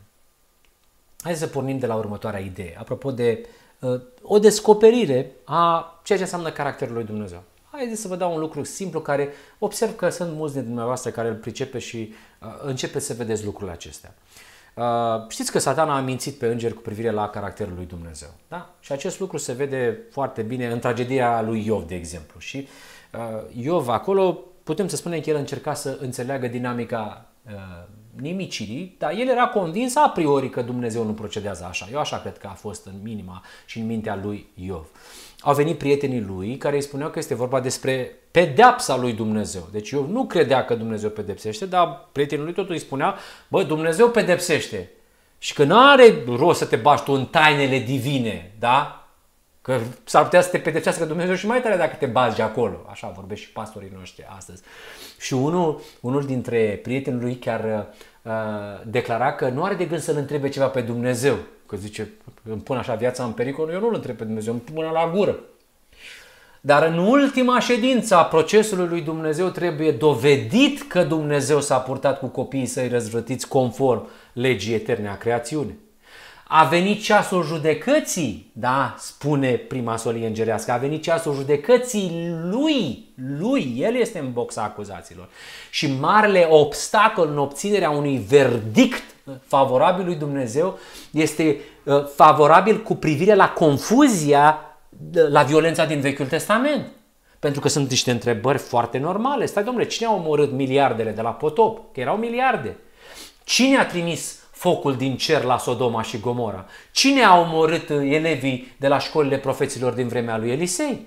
[1.22, 3.46] Hai să pornim de la următoarea idee, apropo de
[3.80, 7.44] uh, o descoperire a ceea ce înseamnă caracterul lui Dumnezeu.
[7.72, 11.28] Haideți să vă dau un lucru simplu care observ că sunt mulți dintre dumneavoastră care
[11.28, 14.14] îl pricepe și uh, începe să vedeți lucrurile acestea.
[14.74, 14.84] Uh,
[15.30, 18.30] știți că satana a mințit pe îngeri cu privire la caracterul lui Dumnezeu.
[18.48, 18.70] Da?
[18.80, 22.40] Și acest lucru se vede foarte bine în tragedia lui Iov, de exemplu.
[22.40, 22.68] Și
[23.14, 27.54] uh, Iov acolo putem să spunem că el încerca să înțeleagă dinamica uh,
[28.22, 31.88] nimicirii, dar el era convins a priori că Dumnezeu nu procedează așa.
[31.92, 34.88] Eu așa cred că a fost în minima și în mintea lui Iov.
[35.40, 39.68] Au venit prietenii lui care îi spuneau că este vorba despre pedeapsa lui Dumnezeu.
[39.72, 43.16] Deci eu nu credea că Dumnezeu pedepsește, dar prietenii lui totul îi spunea,
[43.48, 44.92] bă, Dumnezeu pedepsește.
[45.38, 49.07] Și că nu are rost să te bași tu în tainele divine, da?
[49.68, 52.86] Că s-ar putea să te pedepsească Dumnezeu și mai tare dacă te bazi acolo.
[52.90, 54.62] Așa vorbesc și pastorii noștri astăzi.
[55.20, 57.88] Și unul, unul dintre prietenii lui chiar
[58.22, 58.32] uh,
[58.86, 61.36] declara că nu are de gând să-L întrebe ceva pe Dumnezeu.
[61.66, 62.10] Că zice,
[62.44, 65.40] îmi pun așa viața în pericol, eu nu-L întreb pe Dumnezeu, îmi pun la gură.
[66.62, 72.28] Dar în ultima ședință a procesului lui Dumnezeu trebuie dovedit că Dumnezeu s-a purtat cu
[72.28, 75.86] copiii săi răzvrătiți conform legii eterne a creațiunii.
[76.48, 83.76] A venit ceasul judecății, da, spune prima solie îngerească, a venit ceasul judecății lui, lui,
[83.78, 85.30] el este în boxa acuzaților.
[85.70, 89.04] Și marele obstacol în obținerea unui verdict
[89.46, 90.80] favorabil lui Dumnezeu
[91.12, 94.60] este uh, favorabil cu privire la confuzia,
[95.30, 96.88] la violența din Vechiul Testament.
[97.40, 99.46] Pentru că sunt niște întrebări foarte normale.
[99.46, 101.94] Stai, domnule, cine a omorât miliardele de la potop?
[101.94, 102.78] Că erau miliarde.
[103.44, 106.66] Cine a trimis focul din cer la Sodoma și Gomora?
[106.92, 111.06] Cine a omorât elevii de la școlile profeților din vremea lui Elisei?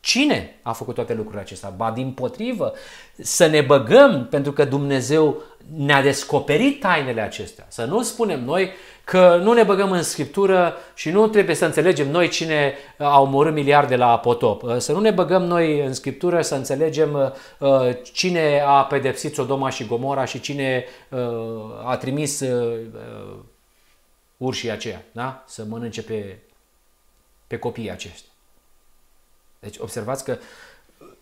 [0.00, 1.68] Cine a făcut toate lucrurile acestea?
[1.68, 2.72] Ba din potrivă,
[3.16, 5.42] să ne băgăm pentru că Dumnezeu
[5.76, 7.66] ne-a descoperit tainele acestea.
[7.68, 8.70] Să nu spunem noi
[9.04, 13.52] că nu ne băgăm în Scriptură și nu trebuie să înțelegem noi cine a omorât
[13.52, 14.80] miliarde la potop.
[14.80, 17.70] Să nu ne băgăm noi în Scriptură să înțelegem uh,
[18.02, 21.18] cine a pedepsit Sodoma și Gomora și cine uh,
[21.84, 22.80] a trimis uh,
[24.36, 25.44] urșii aceia da?
[25.46, 26.38] să mănânce pe,
[27.46, 28.30] pe copiii aceștia.
[29.60, 30.38] Deci observați că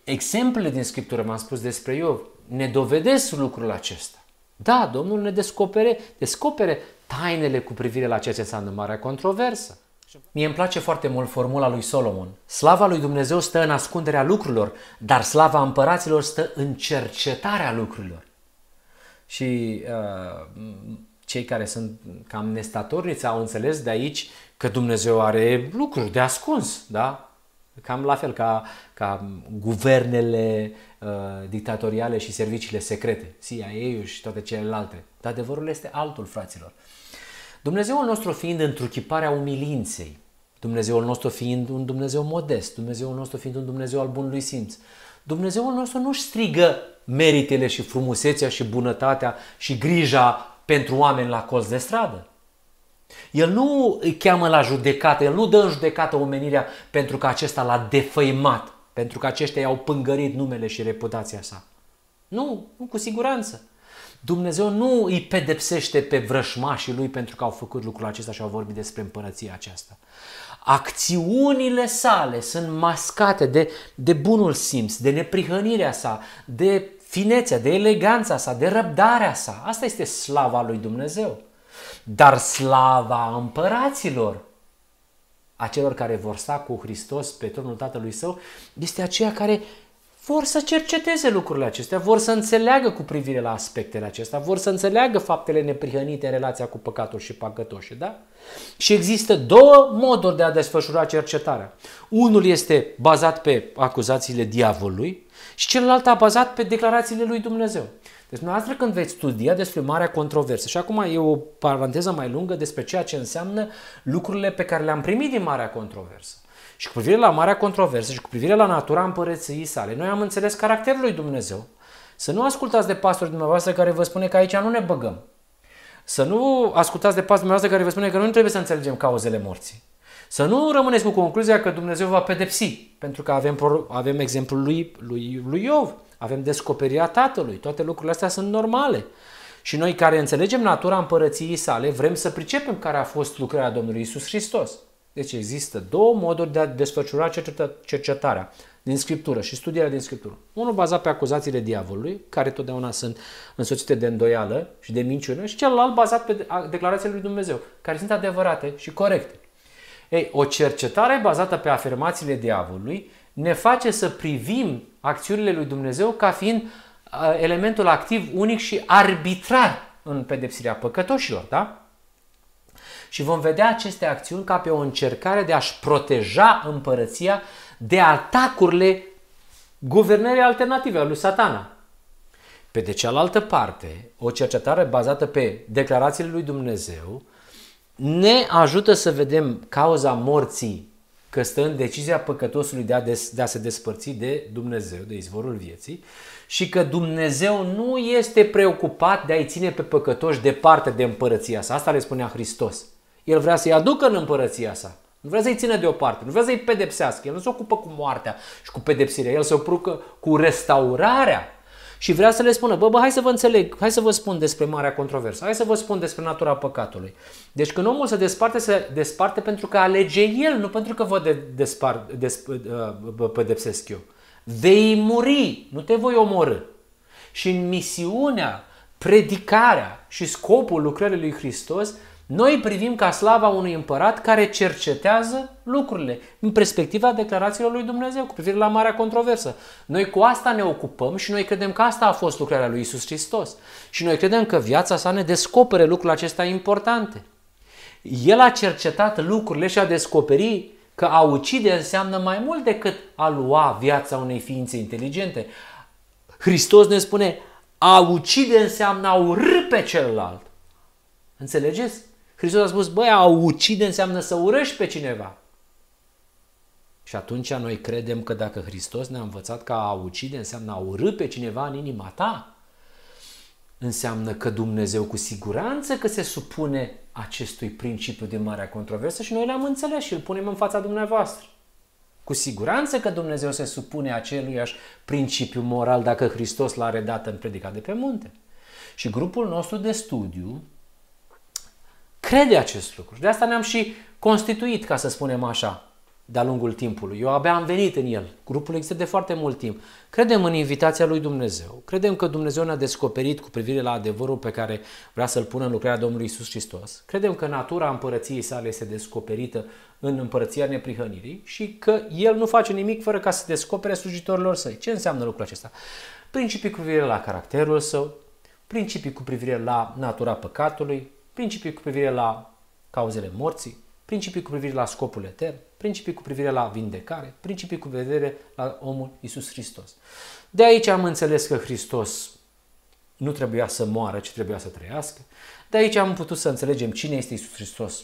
[0.03, 4.17] exemplele din Scriptură, m-am spus despre Iov, ne dovedesc lucrul acesta.
[4.55, 6.79] Da, Domnul ne descopere, descopere
[7.19, 9.77] tainele cu privire la ceea ce înseamnă marea controversă.
[10.31, 12.27] Mie îmi place foarte mult formula lui Solomon.
[12.45, 18.25] Slava lui Dumnezeu stă în ascunderea lucrurilor, dar slava împăraților stă în cercetarea lucrurilor.
[19.25, 20.47] Și uh,
[21.25, 26.83] cei care sunt cam nestatorniți au înțeles de aici că Dumnezeu are lucruri de ascuns,
[26.87, 27.27] da?
[27.81, 29.25] Cam la fel ca, ca
[29.59, 31.09] guvernele uh,
[31.49, 35.03] dictatoriale și serviciile secrete, CIA-ul și toate celelalte.
[35.21, 36.71] Dar adevărul este altul, fraților.
[37.63, 40.17] Dumnezeul nostru fiind întruchiparea umilinței,
[40.59, 44.77] Dumnezeul nostru fiind un Dumnezeu modest, Dumnezeul nostru fiind un Dumnezeu al bunului simț,
[45.23, 51.67] Dumnezeul nostru nu strigă meritele și frumusețea și bunătatea și grija pentru oameni la colț
[51.67, 52.27] de stradă.
[53.31, 57.63] El nu îi cheamă la judecată, el nu dă în judecată omenirea pentru că acesta
[57.63, 61.63] l-a defăimat, pentru că aceștia i-au pângărit numele și reputația sa.
[62.27, 63.61] Nu, nu cu siguranță.
[64.25, 68.47] Dumnezeu nu îi pedepsește pe vrășmașii lui pentru că au făcut lucrul acesta și au
[68.47, 69.97] vorbit despre împărăția aceasta.
[70.63, 78.37] Acțiunile sale sunt mascate de, de bunul simț, de neprihănirea sa, de finețea, de eleganța
[78.37, 79.63] sa, de răbdarea sa.
[79.65, 81.37] Asta este slava lui Dumnezeu.
[82.03, 84.41] Dar slava împăraților,
[85.55, 88.39] a celor care vor sta cu Hristos pe tronul Tatălui Său,
[88.73, 89.61] este aceea care
[90.25, 94.69] vor să cerceteze lucrurile acestea, vor să înțeleagă cu privire la aspectele acestea, vor să
[94.69, 98.19] înțeleagă faptele neprihănite în relația cu păcatul și păcătoșii, da?
[98.77, 101.73] Și există două moduri de a desfășura cercetarea.
[102.09, 107.85] Unul este bazat pe acuzațiile diavolului și celălalt a bazat pe declarațiile lui Dumnezeu.
[108.29, 112.53] Deci, dumneavoastră, când veți studia despre marea controversă, și acum e o paranteză mai lungă
[112.53, 113.67] despre ceea ce înseamnă
[114.03, 116.35] lucrurile pe care le-am primit din marea controversă.
[116.83, 120.21] Și cu privire la marea controversă și cu privire la natura împărăției sale, noi am
[120.21, 121.65] înțeles caracterul lui Dumnezeu.
[122.15, 125.23] Să nu ascultați de pastori dumneavoastră care vă spune că aici nu ne băgăm.
[126.03, 129.41] Să nu ascultați de pastori dumneavoastră care vă spune că nu trebuie să înțelegem cauzele
[129.43, 129.83] morții.
[130.27, 134.95] Să nu rămâneți cu concluzia că Dumnezeu va pedepsi, pentru că avem, avem exemplul lui,
[134.99, 139.05] lui, lui Iov, avem descoperirea Tatălui, toate lucrurile astea sunt normale.
[139.61, 144.01] Și noi care înțelegem natura împărăției sale, vrem să pricepem care a fost lucrarea Domnului
[144.01, 144.71] Isus Hristos.
[145.13, 147.29] Deci există două moduri de a desfășura
[147.85, 148.51] cercetarea
[148.83, 150.37] din Scriptură și studierea din Scriptură.
[150.53, 153.17] Unul bazat pe acuzațiile diavolului, care totdeauna sunt
[153.55, 158.11] însoțite de îndoială și de minciună, și celălalt bazat pe declarațiile lui Dumnezeu, care sunt
[158.11, 159.35] adevărate și corecte.
[160.09, 166.31] Ei, o cercetare bazată pe afirmațiile diavolului ne face să privim acțiunile lui Dumnezeu ca
[166.31, 171.82] fiind uh, elementul activ, unic și arbitrar în pedepsirea păcătoșilor, da?
[173.13, 177.41] Și vom vedea aceste acțiuni ca pe o încercare de a-și proteja împărăția
[177.77, 179.03] de atacurile
[179.79, 181.71] guvernării alternative a lui satana.
[182.71, 187.21] Pe de cealaltă parte, o cercetare bazată pe declarațiile lui Dumnezeu
[187.95, 190.93] ne ajută să vedem cauza morții
[191.29, 195.15] că stă în decizia păcătosului de a, des, de a se despărți de Dumnezeu, de
[195.15, 196.03] izvorul vieții,
[196.47, 201.73] și că Dumnezeu nu este preocupat de a-i ține pe păcătoși departe de împărăția sa.
[201.73, 202.85] Asta le spunea Hristos.
[203.23, 204.95] El vrea să-i aducă în împărăția sa.
[205.19, 207.27] Nu vrea să-i țină deoparte, nu vrea să-i pedepsească.
[207.27, 211.47] El nu se ocupă cu moartea și cu pedepsirea, el se ocupă cu restaurarea.
[211.97, 214.39] Și vrea să le spună, bă, bă, hai să vă înțeleg, hai să vă spun
[214.39, 217.15] despre marea controversă, hai să vă spun despre natura păcatului.
[217.51, 221.19] Deci când omul se desparte, se desparte pentru că alege el, nu pentru că vă
[221.19, 223.97] de, despar, des, uh, pedepsesc eu.
[224.43, 226.57] Vei muri, nu te voi omorâ.
[227.31, 228.63] Și în misiunea,
[228.97, 231.93] predicarea și scopul lucrării lui Hristos
[232.33, 238.33] noi privim ca slava unui împărat care cercetează lucrurile în perspectiva declarațiilor lui Dumnezeu cu
[238.33, 239.55] privire la marea controversă.
[239.85, 243.05] Noi cu asta ne ocupăm și noi credem că asta a fost lucrarea lui Isus
[243.05, 243.55] Hristos.
[243.89, 247.23] Și noi credem că viața sa ne descopere lucrurile acestea importante.
[248.25, 253.29] El a cercetat lucrurile și a descoperit că a ucide înseamnă mai mult decât a
[253.29, 255.45] lua viața unei ființe inteligente.
[256.39, 257.37] Hristos ne spune,
[257.77, 260.41] a ucide înseamnă a urâ pe celălalt.
[261.37, 262.11] Înțelegeți?
[262.43, 265.37] Hristos a spus, băi, a ucide înseamnă să urăști pe cineva.
[267.03, 271.11] Și atunci noi credem că dacă Hristos ne-a învățat că a ucide înseamnă a urâ
[271.11, 272.55] pe cineva în inima ta,
[273.77, 279.45] înseamnă că Dumnezeu cu siguranță că se supune acestui principiu de marea controversă și noi
[279.45, 281.47] le-am înțeles și îl punem în fața dumneavoastră.
[282.23, 284.75] Cu siguranță că Dumnezeu se supune aceluiași
[285.05, 288.31] principiu moral dacă Hristos l-a redat în predica de pe munte.
[288.95, 290.61] Și grupul nostru de studiu
[292.33, 293.15] crede acest lucru.
[293.19, 295.87] De asta ne-am și constituit, ca să spunem așa,
[296.25, 297.19] de-a lungul timpului.
[297.19, 298.29] Eu abia am venit în el.
[298.45, 299.81] Grupul există de foarte mult timp.
[300.09, 301.81] Credem în invitația lui Dumnezeu.
[301.85, 304.81] Credem că Dumnezeu ne-a descoperit cu privire la adevărul pe care
[305.13, 307.03] vrea să-l pună în lucrarea Domnului Isus Hristos.
[307.05, 309.65] Credem că natura împărăției sale este descoperită
[309.99, 314.77] în împărăția neprihănirii și că El nu face nimic fără ca să descopere slujitorilor săi.
[314.77, 315.71] Ce înseamnă lucrul acesta?
[316.31, 318.13] Principii cu privire la caracterul său,
[318.67, 322.53] principii cu privire la natura păcatului, principii cu privire la
[322.89, 327.87] cauzele morții, principii cu privire la scopul etern, principii cu privire la vindecare, principii cu
[327.87, 329.95] privire la omul Isus Hristos.
[330.49, 332.29] De aici am înțeles că Hristos
[333.17, 335.21] nu trebuia să moară, ci trebuia să trăiască.
[335.69, 338.03] De aici am putut să înțelegem cine este Isus Hristos,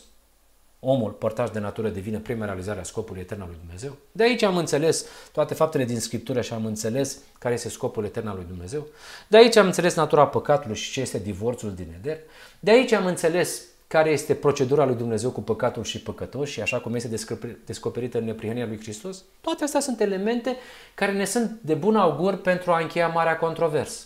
[0.80, 3.96] omul părtaș de natură divină, prima realizare a scopului etern al lui Dumnezeu.
[4.12, 8.28] De aici am înțeles toate faptele din Scriptură și am înțeles care este scopul etern
[8.28, 8.88] al lui Dumnezeu.
[9.28, 12.18] De aici am înțeles natura păcatului și ce este divorțul din Eder.
[12.60, 16.80] De aici am înțeles care este procedura lui Dumnezeu cu păcatul și păcătoși și așa
[16.80, 17.16] cum este
[17.66, 19.24] descoperită în neprihănirea lui Hristos.
[19.42, 20.58] Toate astea sunt elemente
[20.96, 24.06] care ne sunt de bun augur pentru a încheia marea controversă.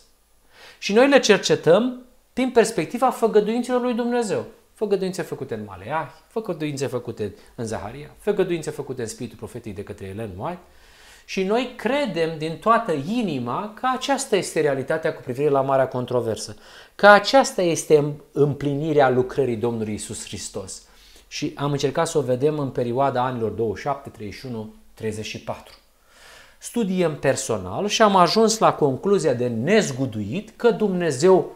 [0.80, 2.02] Și noi le cercetăm
[2.34, 4.46] din perspectiva făgăduinților lui Dumnezeu.
[4.74, 10.06] Făgăduințe făcute în Maleahi, făgăduințe făcute în Zaharia, făgăduințe făcute în Spiritul Profetic de către
[10.06, 10.62] Ellen White,
[11.26, 16.56] și noi credem din toată inima că aceasta este realitatea cu privire la marea controversă,
[16.96, 20.82] că aceasta este împlinirea lucrării Domnului Isus Hristos.
[21.28, 25.74] Și am încercat să o vedem în perioada anilor 27, 31, 34.
[26.58, 31.56] Studiem personal și am ajuns la concluzia de nezguduit că Dumnezeu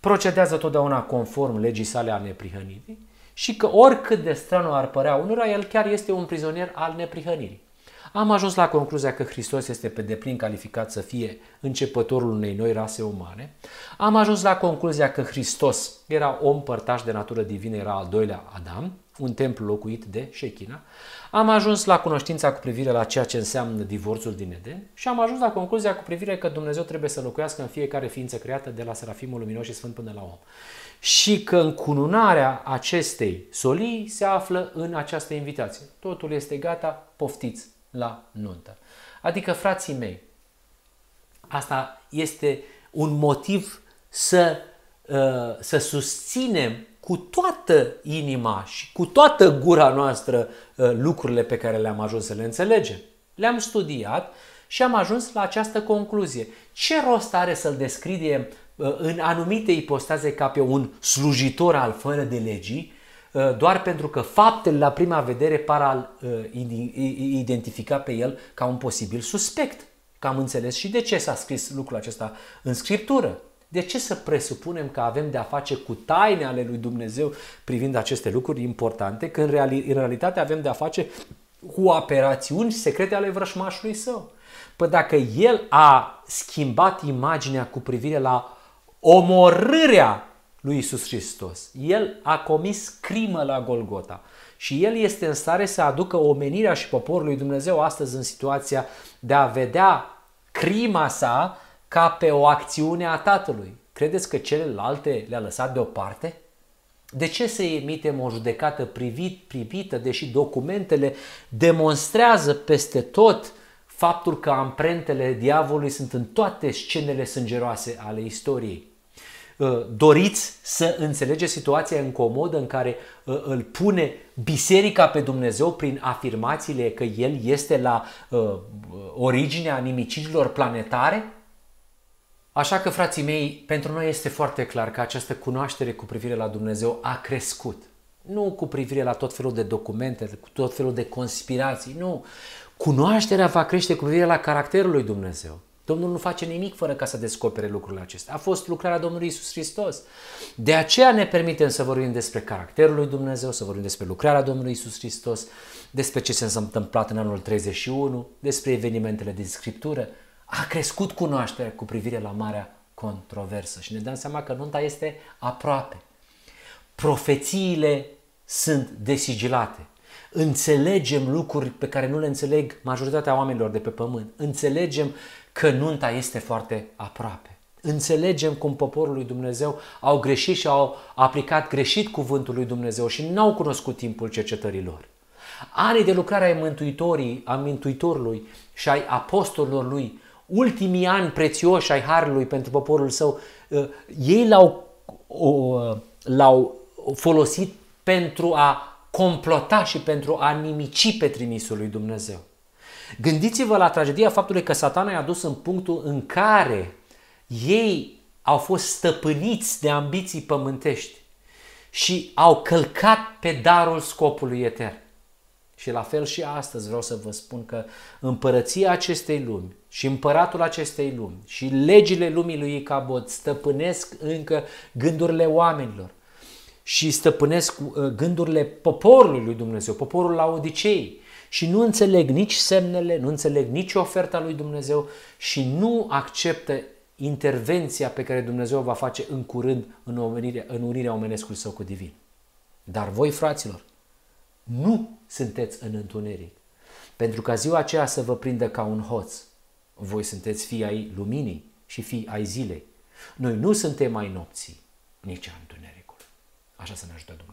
[0.00, 5.50] procedează totdeauna conform legii sale a neprihănirii și că oricât de stranu ar părea unora,
[5.50, 7.66] el chiar este un prizonier al neprihănirii.
[8.12, 12.72] Am ajuns la concluzia că Hristos este pe deplin calificat să fie începătorul unei noi
[12.72, 13.54] rase umane.
[13.96, 18.44] Am ajuns la concluzia că Hristos era om părtaș de natură divină, era al doilea
[18.52, 20.80] Adam, un templu locuit de Shechina.
[21.30, 25.20] Am ajuns la cunoștința cu privire la ceea ce înseamnă divorțul din Eden și am
[25.20, 28.82] ajuns la concluzia cu privire că Dumnezeu trebuie să locuiască în fiecare ființă creată de
[28.82, 30.38] la Serafimul Luminos și Sfânt până la om.
[31.00, 35.86] Și că încununarea acestei solii se află în această invitație.
[35.98, 38.76] Totul este gata, poftiți la nuntă.
[39.22, 40.22] Adică, frații mei,
[41.48, 44.56] asta este un motiv să,
[45.06, 51.76] uh, să susținem cu toată inima și cu toată gura noastră uh, lucrurile pe care
[51.76, 52.96] le-am ajuns să le înțelegem.
[53.34, 54.32] Le-am studiat
[54.66, 56.46] și am ajuns la această concluzie.
[56.72, 62.22] Ce rost are să-l descrie uh, în anumite ipostaze ca pe un slujitor al fără
[62.22, 62.92] de legii,
[63.32, 66.10] uh, doar pentru că faptele la prima vedere par a
[67.18, 69.86] identifica pe el ca un posibil suspect.
[70.18, 72.32] Că am înțeles și de ce s-a scris lucrul acesta
[72.62, 73.38] în scriptură.
[73.68, 77.32] De ce să presupunem că avem de a face cu taine ale lui Dumnezeu
[77.64, 81.06] privind aceste lucruri importante, când în realitate avem de a face
[81.74, 84.30] cu operațiuni secrete ale vrășmașului său?
[84.76, 88.56] Păi dacă el a schimbat imaginea cu privire la
[89.00, 90.28] omorârea
[90.60, 94.20] lui Isus Hristos, el a comis crimă la Golgota
[94.56, 98.86] și el este în stare să aducă omenirea și poporul lui Dumnezeu astăzi în situația
[99.18, 100.04] de a vedea
[100.52, 101.58] crima sa
[101.88, 103.76] ca pe o acțiune a Tatălui.
[103.92, 106.36] Credeți că celelalte le-a lăsat deoparte?
[107.10, 111.14] De ce să emitem o judecată privit, privită, deși documentele
[111.48, 113.52] demonstrează peste tot
[113.86, 118.86] faptul că amprentele diavolului sunt în toate scenele sângeroase ale istoriei?
[119.56, 124.12] Uh, doriți să înțelegeți situația incomodă în care uh, îl pune
[124.44, 128.54] biserica pe Dumnezeu prin afirmațiile că El este la uh,
[129.16, 131.32] originea nimicirilor planetare?
[132.52, 136.48] Așa că, frații mei, pentru noi este foarte clar că această cunoaștere cu privire la
[136.48, 137.82] Dumnezeu a crescut.
[138.22, 142.24] Nu cu privire la tot felul de documente, cu tot felul de conspirații, nu.
[142.76, 145.60] Cunoașterea va crește cu privire la caracterul lui Dumnezeu.
[145.88, 148.34] Domnul nu face nimic fără ca să descopere lucrurile acestea.
[148.34, 150.02] A fost lucrarea Domnului Isus Hristos.
[150.54, 154.70] De aceea ne permitem să vorbim despre caracterul lui Dumnezeu, să vorbim despre lucrarea Domnului
[154.70, 155.46] Isus Hristos,
[155.90, 160.08] despre ce s-a întâmplat în anul 31, despre evenimentele din Scriptură.
[160.50, 165.16] A crescut cunoașterea cu privire la marea controversă și ne dăm seama că nunta este
[165.38, 165.96] aproape.
[166.94, 168.06] Profețiile
[168.44, 169.86] sunt desigilate.
[170.30, 174.30] Înțelegem lucruri pe care nu le înțeleg majoritatea oamenilor de pe pământ.
[174.36, 175.14] Înțelegem
[175.52, 177.58] că nunta este foarte aproape.
[177.80, 183.28] Înțelegem cum poporul lui Dumnezeu au greșit și au aplicat greșit cuvântul lui Dumnezeu și
[183.28, 185.08] n-au cunoscut timpul cercetării lor.
[185.74, 192.00] Anii de lucrare ai Mântuitorii, a Mântuitorului și ai apostolilor lui, ultimii ani prețioși ai
[192.00, 193.88] Harului pentru poporul său, uh,
[194.18, 194.88] ei l-au,
[196.22, 196.74] l-au
[197.14, 197.72] folosit
[198.02, 202.38] pentru a complota și pentru a nimici pe trimisul lui Dumnezeu.
[203.20, 206.96] Gândiți-vă la tragedia faptului că satana i-a dus în punctul în care
[207.66, 211.16] ei au fost stăpâniți de ambiții pământești
[211.90, 214.96] și au călcat pe darul scopului etern.
[215.76, 217.84] Și la fel și astăzi vreau să vă spun că
[218.20, 225.46] împărăția acestei lumi și împăratul acestei lumi și legile lumii lui Icabod stăpânesc încă gândurile
[225.46, 226.10] oamenilor
[226.82, 233.18] și stăpânesc uh, gândurile poporului lui Dumnezeu, poporul la Odicei și nu înțeleg nici semnele,
[233.18, 235.08] nu înțeleg nici oferta lui Dumnezeu
[235.38, 236.80] și nu acceptă
[237.16, 241.82] intervenția pe care Dumnezeu va face în curând în, omenirea, în unirea omenescului său cu
[241.82, 242.12] divin.
[242.84, 243.84] Dar voi, fraților,
[244.62, 246.56] nu sunteți în întuneric,
[247.16, 249.42] pentru ca ziua aceea să vă prindă ca un hoț.
[250.00, 252.82] Voi sunteți fii ai luminii și fii ai zilei.
[253.36, 254.80] Noi nu suntem ai nopții,
[255.20, 256.24] nici a întunericului.
[256.76, 257.47] Așa să ne ajute Dumnezeu.